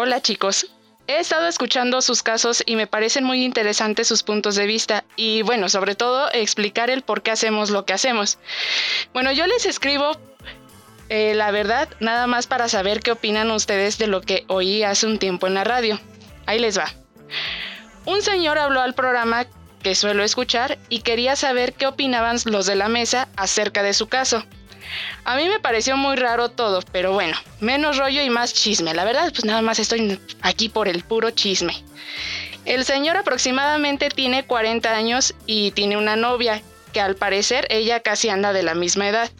[0.00, 0.68] Hola chicos,
[1.08, 5.42] he estado escuchando sus casos y me parecen muy interesantes sus puntos de vista y
[5.42, 8.38] bueno, sobre todo explicar el por qué hacemos lo que hacemos.
[9.12, 10.12] Bueno, yo les escribo
[11.08, 15.04] eh, la verdad nada más para saber qué opinan ustedes de lo que oí hace
[15.04, 15.98] un tiempo en la radio.
[16.46, 16.94] Ahí les va.
[18.04, 19.46] Un señor habló al programa
[19.82, 24.08] que suelo escuchar y quería saber qué opinaban los de la mesa acerca de su
[24.08, 24.44] caso.
[25.24, 28.94] A mí me pareció muy raro todo, pero bueno, menos rollo y más chisme.
[28.94, 31.82] La verdad, pues nada más estoy aquí por el puro chisme.
[32.64, 38.28] El señor aproximadamente tiene 40 años y tiene una novia, que al parecer ella casi
[38.28, 39.30] anda de la misma edad.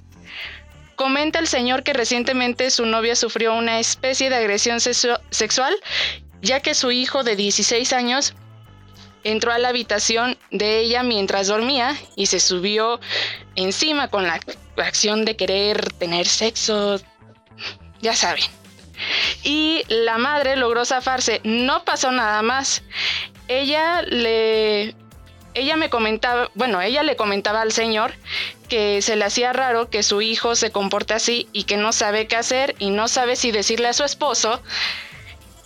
[0.96, 5.76] Comenta el señor que recientemente su novia sufrió una especie de agresión sexual,
[6.42, 8.34] ya que su hijo de 16 años
[9.24, 13.00] entró a la habitación de ella mientras dormía y se subió
[13.56, 14.40] encima con la
[14.76, 17.00] acción de querer tener sexo,
[18.00, 18.44] ya saben.
[19.44, 22.82] Y la madre logró zafarse, no pasó nada más.
[23.46, 24.94] Ella le
[25.54, 28.12] ella me comentaba, bueno, ella le comentaba al señor
[28.68, 32.26] que se le hacía raro que su hijo se comporte así y que no sabe
[32.26, 34.62] qué hacer y no sabe si decirle a su esposo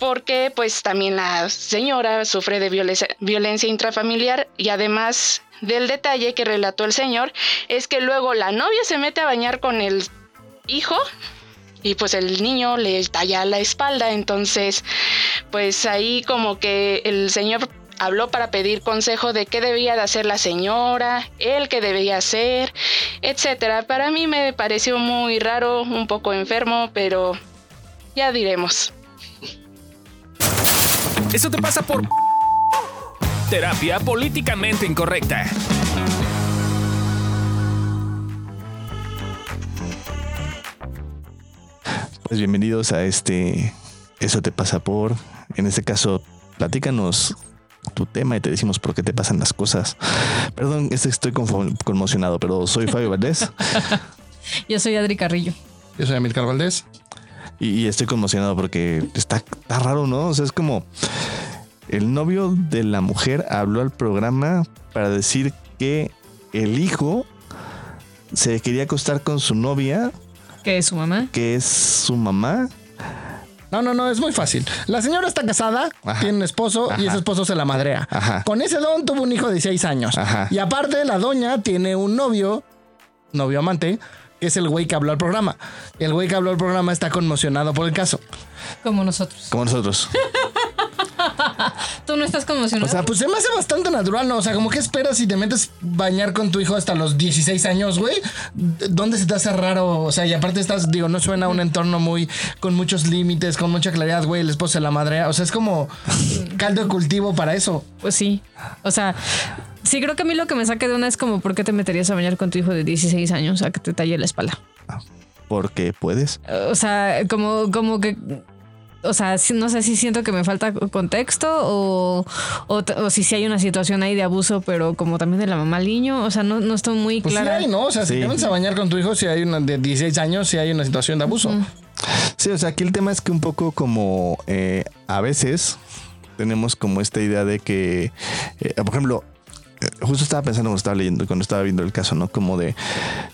[0.03, 6.83] porque pues también la señora sufre de violencia, intrafamiliar y además del detalle que relató
[6.83, 7.31] el señor
[7.69, 10.03] es que luego la novia se mete a bañar con el
[10.67, 10.97] hijo
[11.83, 14.83] y pues el niño le talla la espalda, entonces
[15.51, 20.25] pues ahí como que el señor habló para pedir consejo de qué debía de hacer
[20.25, 22.73] la señora, él qué debía hacer,
[23.21, 23.83] etcétera.
[23.83, 27.37] Para mí me pareció muy raro, un poco enfermo, pero
[28.17, 28.91] ya diremos.
[31.33, 32.07] Eso te pasa por
[33.49, 35.49] terapia políticamente incorrecta.
[42.21, 43.73] Pues bienvenidos a este
[44.19, 45.15] Eso te pasa por.
[45.55, 46.21] En este caso,
[46.59, 47.35] platícanos
[47.95, 49.97] tu tema y te decimos por qué te pasan las cosas.
[50.53, 53.51] Perdón, estoy conmocionado, pero soy Fabio Valdés.
[54.69, 55.53] Yo soy Adri Carrillo.
[55.97, 56.85] Yo soy Amilcar Valdés.
[57.59, 60.27] Y, estoy conmocionado porque está, está raro, ¿no?
[60.27, 60.83] O sea, es como
[61.89, 64.63] el novio de la mujer habló al programa
[64.93, 66.11] para decir que
[66.53, 67.25] el hijo
[68.33, 70.11] se quería acostar con su novia.
[70.63, 71.27] Que es su mamá.
[71.31, 72.69] Que es su mamá.
[73.71, 74.63] No, no, no, es muy fácil.
[74.85, 75.89] La señora está casada,
[76.19, 78.07] tiene un esposo y ese esposo se la madrea.
[78.45, 80.15] Con ese don tuvo un hijo de seis años.
[80.51, 82.63] Y aparte, la doña tiene un novio,
[83.31, 83.97] novio amante,
[84.39, 85.57] que es el güey que habló al programa.
[85.97, 88.19] Y el güey que habló al programa está conmocionado por el caso.
[88.83, 89.47] Como nosotros.
[89.49, 90.07] Como nosotros.
[92.05, 92.87] Tú no estás conmocionado.
[92.87, 94.37] O sea, pues se me hace bastante natural, ¿no?
[94.37, 97.65] O sea, como que esperas si te metes bañar con tu hijo hasta los 16
[97.65, 98.15] años, güey.
[98.89, 100.01] ¿Dónde se te hace raro?
[100.01, 103.57] O sea, y aparte estás, digo, no suena a un entorno muy con muchos límites,
[103.57, 105.23] con mucha claridad, güey, el esposo de la madre.
[105.23, 105.87] O sea, es como
[106.57, 107.85] caldo de cultivo para eso.
[108.01, 108.41] Pues sí.
[108.81, 109.15] O sea,
[109.83, 111.63] sí creo que a mí lo que me saca de una es como, ¿por qué
[111.63, 114.25] te meterías a bañar con tu hijo de 16 años a que te talle la
[114.25, 114.59] espalda?
[115.47, 116.41] Porque puedes.
[116.69, 118.17] O sea, como, como que
[119.03, 122.25] o sea, no sé si siento que me falta contexto o,
[122.67, 125.77] o, si sí hay una situación ahí de abuso, pero como también de la mamá
[125.77, 127.59] al niño, o sea, no, no estoy muy pues clara.
[127.59, 127.83] Sí hay, ¿no?
[127.83, 130.17] O sea, si te vas a bañar con tu hijo, si hay una de 16
[130.17, 131.51] años, si hay una situación de abuso.
[132.37, 135.77] Sí, o sea, aquí el tema es que un poco como eh, a veces
[136.37, 138.11] tenemos como esta idea de que,
[138.59, 139.23] eh, por ejemplo,
[140.01, 142.27] justo estaba pensando cuando estaba leyendo, cuando estaba viendo el caso, ¿no?
[142.27, 142.75] Como de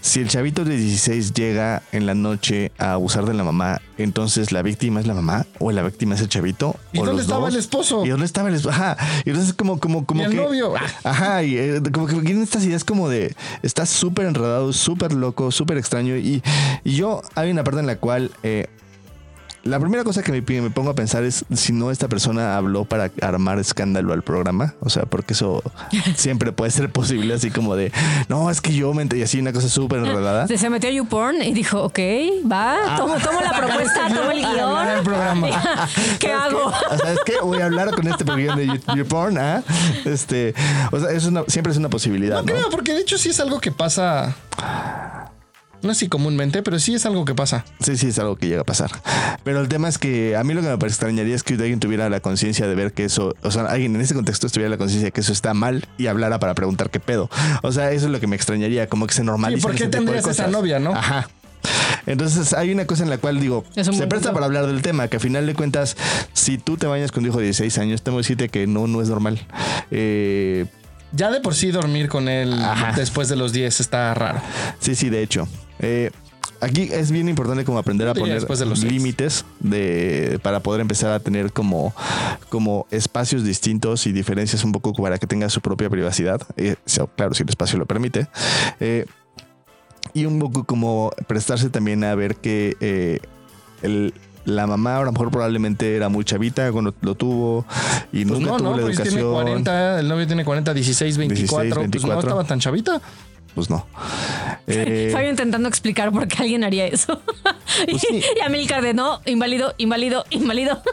[0.01, 4.51] si el chavito de 16 llega en la noche a abusar de la mamá, entonces
[4.51, 6.75] la víctima es la mamá o la víctima es el chavito.
[6.93, 8.05] ¿Y dónde estaba el esposo?
[8.05, 8.75] ¿Y dónde estaba el esposo?
[8.75, 8.97] Ajá.
[9.25, 10.73] Y entonces como, como, como ¿Y el novio.
[11.03, 11.43] Ajá.
[11.43, 15.77] Y eh, como que vienen estas ideas como de está súper enredado, súper loco, súper
[15.77, 16.15] extraño.
[16.15, 16.41] Y,
[16.83, 18.67] y, yo hay una parte en la cual eh,
[19.63, 22.85] la primera cosa que me, me, pongo a pensar es si no esta persona habló
[22.85, 24.75] para armar escándalo al programa.
[24.79, 25.63] O sea, porque eso
[26.15, 27.91] siempre puede ser posible, así como de
[28.27, 30.47] no, es que yo me y así una cosa súper enredada.
[30.47, 31.99] Se metió a YouPorn y dijo, ok,
[32.51, 32.97] va, ah.
[32.97, 34.87] tomo, la propuesta, tomo el guion.
[34.87, 35.47] El programa.
[36.19, 36.71] ¿Qué hago?
[36.97, 37.33] ¿Sabes qué?
[37.41, 39.37] Voy a hablar con este guion de YouPorn.
[39.37, 39.63] ¿ah?
[40.05, 40.53] Este,
[40.91, 42.37] o sea, es una, siempre es una posibilidad.
[42.39, 44.35] No, creo, porque de hecho sí es algo que pasa
[45.81, 47.65] no así comúnmente, pero sí es algo que pasa.
[47.79, 48.91] Sí, sí, es algo que llega a pasar.
[49.43, 52.09] Pero el tema es que a mí lo que me extrañaría es que alguien tuviera
[52.09, 55.07] la conciencia de ver que eso, o sea, alguien en ese contexto tuviera la conciencia
[55.07, 57.29] de que eso está mal y hablara para preguntar qué pedo.
[57.61, 59.59] O sea, eso es lo que me extrañaría, como que se normaliza.
[59.59, 60.93] ¿Y por qué tendrías esa novia, no?
[60.93, 61.29] Ajá.
[62.05, 65.17] Entonces hay una cosa en la cual digo, se presta para hablar del tema, que
[65.17, 65.95] a final de cuentas,
[66.33, 68.87] si tú te bañas con tu hijo de 16 años, tengo que decirte que no,
[68.87, 69.39] no es normal.
[69.91, 70.65] Eh,
[71.11, 72.55] ya de por sí dormir con él
[72.95, 74.41] después de los 10 está raro.
[74.79, 75.47] Sí, sí, de hecho.
[75.79, 76.11] Eh,
[76.61, 78.43] aquí es bien importante como aprender a poner
[78.83, 81.93] límites de para poder empezar a tener como
[82.49, 86.75] como espacios distintos y diferencias un poco para que tenga su propia privacidad eh,
[87.15, 88.27] claro si el espacio lo permite
[88.79, 89.05] eh,
[90.13, 93.19] y un poco como prestarse también a ver que eh,
[93.81, 94.13] el,
[94.45, 97.65] la mamá a lo mejor probablemente era muy chavita cuando lo tuvo
[98.11, 99.19] y pues nunca no, tuvo no, la pues educación.
[99.21, 101.89] Tiene 40, el novio tiene 40, 16, 24, 16, 24.
[101.91, 103.01] Pues no estaba tan chavita.
[103.55, 103.85] Pues no.
[104.71, 107.19] Eh, Fabio intentando explicar por qué alguien haría eso.
[107.89, 108.23] Pues y, sí.
[108.37, 110.83] y Amilcar de no, inválido, inválido, inválido.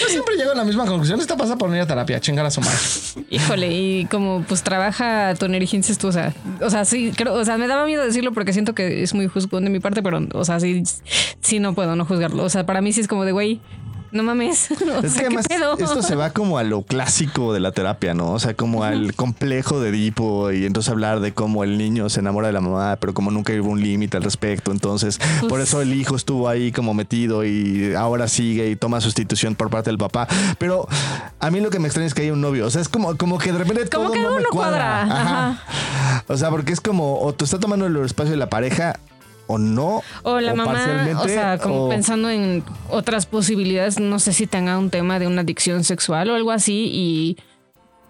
[0.00, 1.20] Yo siempre llego a la misma conclusión.
[1.20, 2.78] Esta pasa por ir a terapia, chingar a su madre.
[3.30, 7.44] Híjole, y como pues trabaja Tony Hinces tú, o sea, o sea, sí, creo, o
[7.44, 10.20] sea, me daba miedo decirlo porque siento que es muy juzgón de mi parte, pero,
[10.34, 10.82] o sea, sí,
[11.40, 12.44] sí no puedo no juzgarlo.
[12.44, 13.60] O sea, para mí sí es como de, güey,
[14.10, 14.70] no mames.
[15.02, 15.46] es que además
[15.78, 18.32] esto se va como a lo clásico de la terapia, ¿no?
[18.32, 22.20] O sea, como al complejo de Edipo y entonces hablar de cómo el niño se
[22.20, 25.18] enamora de la mamá, pero como nunca hubo un límite al respecto, entonces
[25.48, 29.70] por eso el hijo estuvo ahí como metido y ahora sigue y toma sustitución por
[29.70, 30.28] parte del papá.
[30.58, 30.88] Pero
[31.40, 33.16] a mí lo que me extraña es que hay un novio, o sea, es como,
[33.16, 35.02] como que de repente como todo que no me cuadra.
[35.02, 35.62] Ajá.
[36.28, 38.98] O sea, porque es como o tú estás tomando el espacio de la pareja
[39.48, 40.02] o no.
[40.22, 44.90] O la mamá, o sea, como pensando en otras posibilidades, no sé si tenga un
[44.90, 47.36] tema de una adicción sexual o algo así y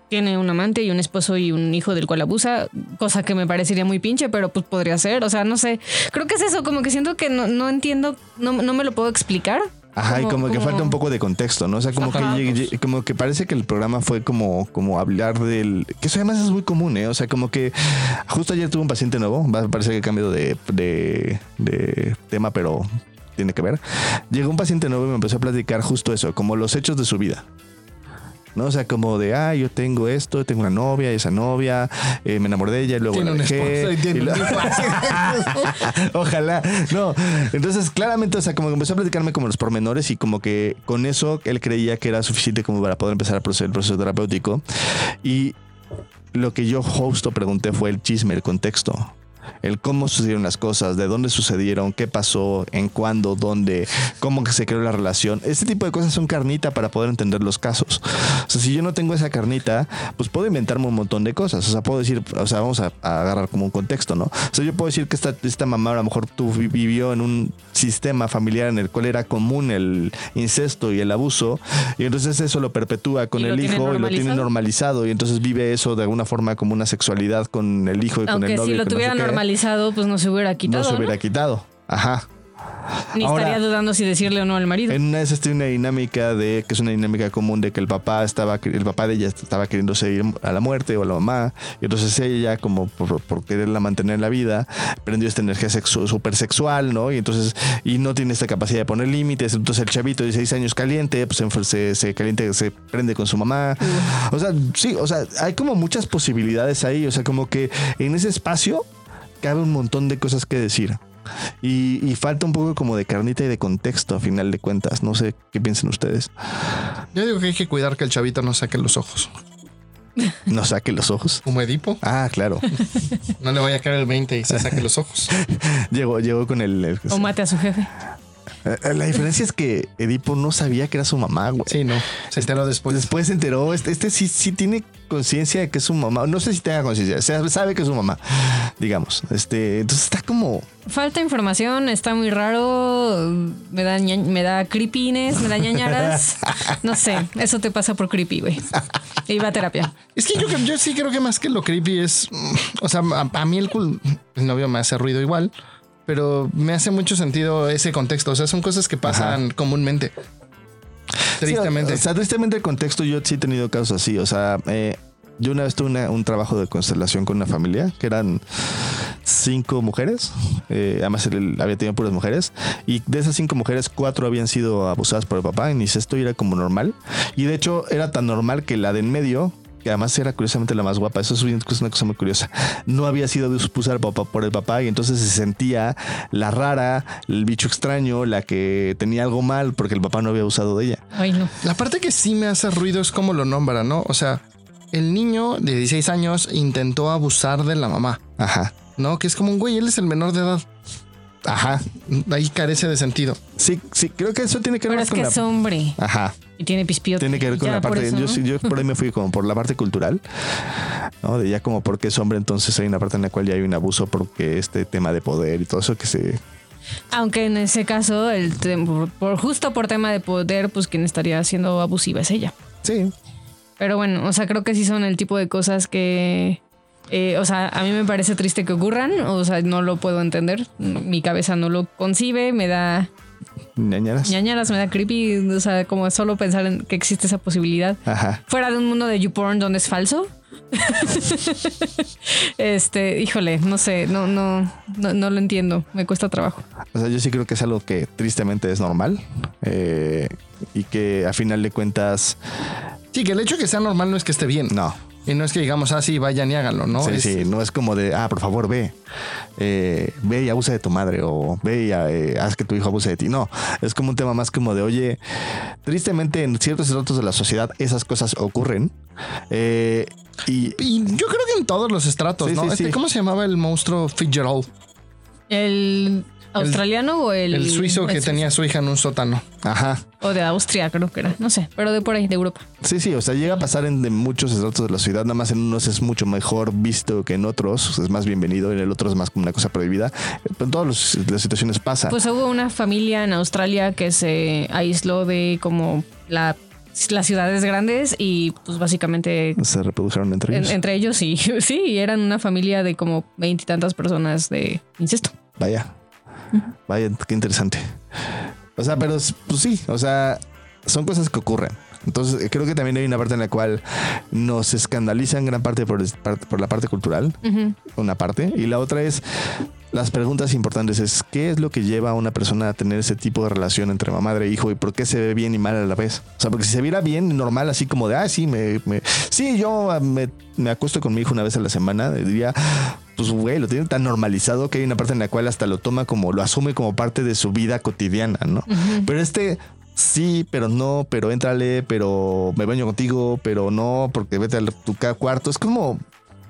[0.08, 2.68] tiene un amante y un esposo y un hijo del cual abusa,
[2.98, 5.80] cosa que me parecería muy pinche, pero pues podría ser, o sea, no sé,
[6.12, 8.92] creo que es eso, como que siento que no, no entiendo, no, no me lo
[8.92, 9.60] puedo explicar
[9.98, 11.78] Ajá, y como, que falta un poco de contexto, ¿no?
[11.78, 15.86] O sea, como que, como que parece que el programa fue como, como hablar del...
[16.00, 17.08] Que eso además es muy común, ¿eh?
[17.08, 17.72] O sea, como que
[18.28, 22.82] justo ayer tuve un paciente nuevo, parecer que cambio de, de, de tema, pero
[23.36, 23.80] tiene que ver.
[24.30, 27.04] Llegó un paciente nuevo y me empezó a platicar justo eso, como los hechos de
[27.04, 27.44] su vida.
[28.54, 28.64] ¿No?
[28.66, 31.90] O sea, como de, ah, yo tengo esto, tengo una novia, y esa novia,
[32.24, 33.96] eh, me enamoré de ella y luego la dejé.
[36.14, 36.62] Ojalá.
[36.92, 37.14] No,
[37.52, 40.76] entonces claramente, o sea, como que empezó a platicarme como los pormenores y como que
[40.84, 43.96] con eso él creía que era suficiente como para poder empezar a proceder el proceso
[43.98, 44.62] terapéutico.
[45.22, 45.54] Y
[46.32, 49.14] lo que yo justo pregunté fue el chisme, el contexto
[49.62, 53.88] el cómo sucedieron las cosas, de dónde sucedieron, qué pasó, en cuándo, dónde,
[54.20, 55.40] cómo se creó la relación.
[55.44, 58.00] Este tipo de cosas son carnita para poder entender los casos.
[58.46, 61.68] O sea, si yo no tengo esa carnita, pues puedo inventarme un montón de cosas.
[61.68, 64.24] O sea, puedo decir, o sea, vamos a, agarrar como un contexto, ¿no?
[64.24, 67.20] O sea, yo puedo decir que esta, esta mamá a lo mejor tú vivió en
[67.20, 71.60] un sistema familiar en el cual era común el incesto y el abuso,
[71.96, 75.72] y entonces eso lo perpetúa con el hijo y lo tiene normalizado, y entonces vive
[75.72, 78.72] eso de alguna forma como una sexualidad con el hijo y con el novio.
[78.72, 80.84] Si lo tuviera normalizado, pues no se hubiera quitado.
[80.84, 81.64] No se hubiera quitado.
[81.86, 82.28] Ajá.
[83.14, 84.92] Ni estaría dudando si decirle o no al marido.
[84.92, 87.86] En una vez tiene una dinámica de que es una dinámica común de que el
[87.86, 91.14] papá estaba el papá de ella estaba queriéndose ir a la muerte o a la
[91.14, 94.66] mamá y entonces ella como por, quererla mantener en la vida
[95.04, 97.12] prendió esta energía súper sexual, ¿no?
[97.12, 97.54] Y entonces
[97.84, 101.26] y no tiene esta capacidad de poner límites, entonces el chavito de 6 años caliente,
[101.26, 103.76] pues se, se caliente, se prende con su mamá.
[104.32, 108.14] O sea, sí, o sea, hay como muchas posibilidades ahí, o sea, como que en
[108.14, 108.84] ese espacio
[109.40, 110.98] cabe un montón de cosas que decir.
[111.60, 115.02] Y, falta un poco como de carnita y de contexto a final de cuentas.
[115.02, 116.30] No sé qué piensen ustedes.
[117.14, 119.30] Yo digo que hay que cuidar que el chavito no saque los ojos.
[120.46, 121.42] No saque los ojos.
[121.44, 121.98] Como Edipo.
[122.02, 122.60] Ah, claro.
[123.40, 125.28] No le vaya a caer el 20 y se saque los ojos.
[125.90, 127.86] llegó, llegó con el, O mate a su jefe.
[128.64, 131.64] Eh, la diferencia es que Edipo no sabía que era su mamá, güey.
[131.66, 131.94] Sí, no.
[132.30, 132.96] Se enteró después.
[132.96, 133.72] Después se enteró.
[133.74, 136.26] Este, este sí, sí tiene conciencia de que es su mamá.
[136.26, 137.20] No sé si tenga conciencia.
[137.48, 138.18] Sabe que es su mamá,
[138.78, 139.22] digamos.
[139.30, 140.62] Este, entonces está como.
[140.86, 143.16] Falta información, está muy raro.
[143.70, 146.36] Me da, me da creepines, me da ñañaras.
[146.82, 148.60] No sé, eso te pasa por creepy, güey.
[149.26, 149.92] Iba a terapia.
[150.14, 152.28] Es que yo, yo sí creo que más que lo creepy es.
[152.80, 153.70] O sea, a, mí el,
[154.36, 155.50] el novio me hace ruido igual
[156.08, 158.30] pero me hace mucho sentido ese contexto.
[158.30, 160.10] O sea, son cosas que pasan comúnmente.
[161.38, 161.94] Tristemente.
[161.94, 164.18] o, sea, tristemente el contexto, yo sí he tenido casos así.
[164.18, 164.96] O sea, eh,
[165.38, 168.40] yo una vez tuve un trabajo de constelación con una familia que eran
[169.24, 170.32] cinco mujeres.
[170.68, 172.52] Eh, además, él había tenido puras mujeres.
[172.86, 175.70] Y de esas cinco mujeres, cuatro habían sido abusadas por el papá.
[175.70, 176.94] Y esto era como normal.
[177.36, 180.74] Y de hecho, era tan normal que la de en medio que además era curiosamente
[180.74, 181.20] la más guapa.
[181.20, 182.50] Eso es una cosa muy curiosa.
[182.86, 185.96] No había sido expulsada por el papá y entonces se sentía
[186.30, 190.44] la rara, el bicho extraño, la que tenía algo mal porque el papá no había
[190.44, 190.98] usado de ella.
[191.12, 191.48] Ay, no.
[191.64, 194.04] La parte que sí me hace ruido es como lo nombra, ¿no?
[194.06, 194.40] O sea,
[194.92, 198.20] el niño de 16 años intentó abusar de la mamá.
[198.38, 198.72] Ajá.
[198.96, 199.18] ¿No?
[199.18, 200.60] Que es como un güey, él es el menor de edad.
[201.44, 201.80] Ajá.
[202.30, 203.36] Ahí carece de sentido.
[203.56, 205.94] Sí, sí, creo que eso tiene que ver con es que es hombre.
[205.98, 206.34] Ajá.
[206.58, 207.20] Y tiene pispiote.
[207.20, 208.10] Tiene que ver con la parte.
[208.10, 210.20] Yo, yo, por ahí me fui como por la parte cultural.
[211.22, 211.38] ¿no?
[211.38, 213.62] De ya como porque es hombre, entonces hay una parte en la cual ya hay
[213.62, 216.38] un abuso porque este tema de poder y todo eso que se...
[217.10, 218.52] Aunque en ese caso, el
[219.18, 222.54] por, justo por tema de poder, pues quien estaría siendo abusiva es ella.
[222.82, 223.12] Sí.
[223.78, 226.62] Pero bueno, o sea, creo que sí son el tipo de cosas que...
[227.10, 230.20] Eh, o sea, a mí me parece triste que ocurran, o sea, no lo puedo
[230.20, 233.08] entender, mi cabeza no lo concibe, me da
[233.76, 234.28] ñañaras.
[234.28, 237.96] Ñañaras me da creepy, o sea, como solo pensar en que existe esa posibilidad.
[238.04, 238.42] Ajá.
[238.46, 240.26] Fuera de un mundo de YouPorn donde es falso.
[242.58, 246.62] este, híjole, no sé, no, no, no, lo entiendo, me cuesta trabajo.
[246.92, 249.20] O sea, yo sí creo que es algo que tristemente es normal
[249.62, 250.28] eh,
[250.74, 252.36] y que a final de cuentas...
[253.12, 254.68] Sí, que el hecho de que sea normal no es que esté bien.
[254.72, 254.94] No.
[255.28, 257.04] Y no es que digamos, ah, sí, vayan y háganlo, ¿no?
[257.04, 258.94] Sí, sí, no es como de, ah, por favor, ve,
[259.58, 262.88] eh, ve y abusa de tu madre o ve y eh, haz que tu hijo
[262.88, 263.28] abuse de ti.
[263.28, 263.50] No,
[263.82, 265.18] es como un tema más como de, oye,
[265.84, 268.90] tristemente en ciertos estratos de la sociedad esas cosas ocurren.
[269.50, 270.06] Eh,
[270.46, 272.72] y, yo creo que en todos los estratos, ¿no?
[272.72, 274.64] Este, ¿Cómo se llamaba el monstruo Fitzgerald?
[275.50, 277.54] El ¿Australiano o el...?
[277.54, 279.42] El suizo que tenía a su hija en un sótano.
[279.62, 279.98] Ajá.
[280.20, 281.34] O de Austria, creo que era.
[281.38, 282.60] No sé, pero de por ahí, de Europa.
[282.82, 285.24] Sí, sí, o sea, llega a pasar en muchos estratos de la ciudad.
[285.24, 287.98] Nada más en unos es mucho mejor visto que en otros.
[287.98, 288.72] Es más bienvenido.
[288.72, 290.12] En el otro es más como una cosa prohibida.
[290.42, 292.08] Pero en todas las situaciones pasa.
[292.08, 296.56] Pues hubo una familia en Australia que se aisló de como la
[297.10, 300.70] las ciudades grandes y pues básicamente se reprodujeron entre ellos.
[300.70, 305.30] entre ellos sí, sí, eran una familia de como veintitantas personas de incesto.
[305.58, 305.94] Vaya.
[306.86, 307.78] Vaya, qué interesante.
[308.76, 310.38] O sea, pero pues sí, o sea,
[310.86, 311.72] son cosas que ocurren.
[312.06, 313.82] Entonces, creo que también hay una parte en la cual
[314.30, 316.02] nos escandaliza en gran parte por,
[316.46, 317.34] por la parte cultural,
[317.96, 319.22] una parte, y la otra es
[319.90, 323.16] las preguntas importantes es qué es lo que lleva a una persona a tener ese
[323.16, 325.76] tipo de relación entre mamá e hijo y por qué se ve bien y mal
[325.76, 326.22] a la vez.
[326.36, 329.02] O sea, porque si se viera bien normal, así como de, ah, sí, me, me
[329.30, 332.52] sí, yo ah, me, me, acuesto con mi hijo una vez a la semana, diría,
[333.18, 335.78] pues güey, lo tiene tan normalizado que hay una parte en la cual hasta lo
[335.78, 338.62] toma como, lo asume como parte de su vida cotidiana, ¿no?
[339.06, 339.58] Pero este
[339.96, 344.94] sí, pero no, pero éntrale, pero me baño contigo, pero no, porque vete a tu
[345.18, 345.50] cuarto.
[345.50, 345.98] Es como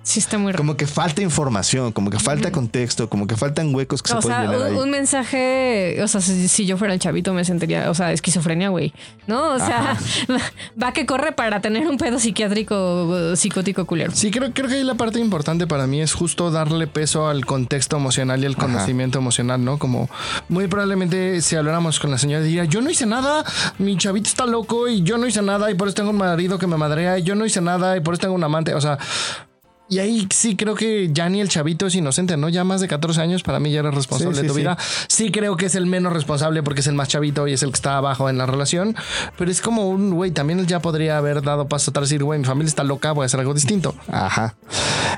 [0.09, 0.63] Sí, está muy raro.
[0.63, 4.41] Como que falta información, como que falta contexto, como que faltan huecos que se pueden
[4.41, 4.73] llenar un, ahí.
[4.73, 8.95] un mensaje, o sea, si, yo fuera el chavito me sentiría, o sea, esquizofrenia, güey.
[9.27, 9.51] ¿No?
[9.51, 9.99] O sea,
[10.83, 14.11] va que corre para tener un pedo psiquiátrico psicótico culero.
[14.15, 17.45] Sí, creo, creo que ahí la parte importante para mí es justo darle peso al
[17.45, 19.79] contexto emocional y al conocimiento emocional, ¿no?
[19.79, 20.09] Como
[20.49, 23.45] muy probablemente si habláramos con la señora diría, yo no hice nada,
[23.77, 26.59] mi chavito está loco y yo no hice nada y por eso tengo un marido
[26.59, 28.73] que me madrea y yo no hice nada y por eso tengo un amante.
[28.73, 28.97] O sea,
[29.89, 32.49] y ahí sí creo que ya ni el chavito es inocente, ¿no?
[32.49, 34.77] Ya más de 14 años para mí ya era responsable de tu vida.
[35.09, 37.71] Sí creo que es el menos responsable porque es el más chavito y es el
[37.71, 38.97] que está abajo en la relación.
[39.37, 42.25] Pero es como un, güey, también él ya podría haber dado paso atrás y decir,
[42.25, 43.95] güey, mi familia está loca, voy a hacer algo distinto.
[44.09, 44.57] Ajá.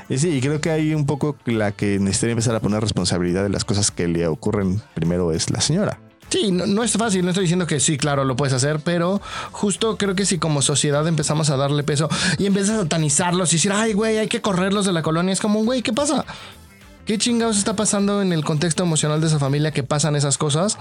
[0.09, 3.49] Y sí, creo que hay un poco la que necesitaría empezar a poner responsabilidad de
[3.49, 5.99] las cosas que le ocurren primero es la señora.
[6.31, 9.21] Sí, no, es fácil, no estoy diciendo que sí, claro, lo puedes hacer, pero
[9.51, 12.07] justo creo que si como sociedad empezamos a darle peso
[12.37, 15.41] y vez de satanizarlos y decir, ay, güey, hay que correrlos de la colonia, es
[15.41, 16.23] como, güey, ¿qué pasa?
[17.05, 20.77] ¿Qué chingados está pasando en el contexto emocional de esa familia que pasan esas cosas?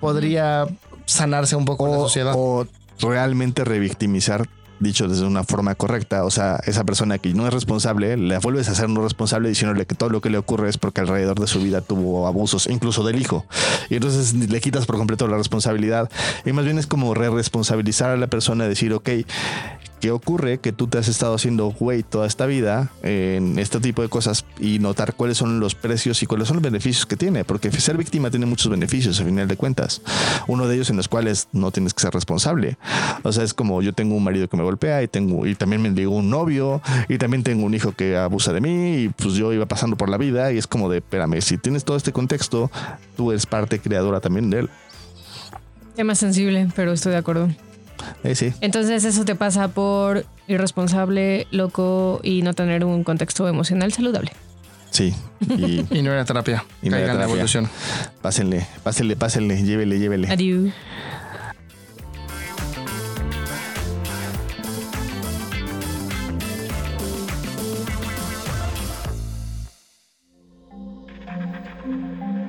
[0.00, 0.68] Podría
[1.04, 2.34] sanarse un poco la sociedad.
[2.36, 2.68] O
[3.00, 4.48] realmente revictimizar
[4.82, 6.24] dicho desde una forma correcta.
[6.24, 9.86] O sea, esa persona que no es responsable, le vuelves a ser no responsable diciéndole
[9.86, 13.04] que todo lo que le ocurre es porque alrededor de su vida tuvo abusos, incluso
[13.04, 13.46] del hijo.
[13.90, 16.10] Y entonces le quitas por completo la responsabilidad.
[16.44, 19.08] Y más bien es como re responsabilizar a la persona, decir, ok,
[20.02, 20.58] ¿Qué ocurre?
[20.58, 24.44] Que tú te has estado haciendo güey toda esta vida en este tipo de cosas
[24.58, 27.96] y notar cuáles son los precios y cuáles son los beneficios que tiene, porque ser
[27.96, 30.02] víctima tiene muchos beneficios a final de cuentas.
[30.48, 32.78] Uno de ellos en los cuales no tienes que ser responsable.
[33.22, 35.80] O sea, es como yo tengo un marido que me golpea y tengo y también
[35.80, 39.34] me digo un novio y también tengo un hijo que abusa de mí y pues
[39.34, 42.10] yo iba pasando por la vida y es como de, espérame, si tienes todo este
[42.10, 42.72] contexto,
[43.16, 44.70] tú eres parte creadora también de él.
[45.94, 47.50] Tema sensible, pero estoy de acuerdo.
[48.24, 54.32] Eh, Entonces eso te pasa por irresponsable, loco y no tener un contexto emocional saludable.
[54.90, 55.14] Sí.
[55.40, 56.64] Y, no era terapia.
[56.82, 57.68] Y no era la evolución.
[58.20, 60.30] Pásenle, pásenle, pásenle, llévele, llévele.
[60.30, 60.72] Adiós.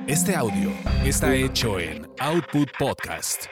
[0.06, 0.70] Este audio
[1.04, 3.46] está hecho en Output Podcast.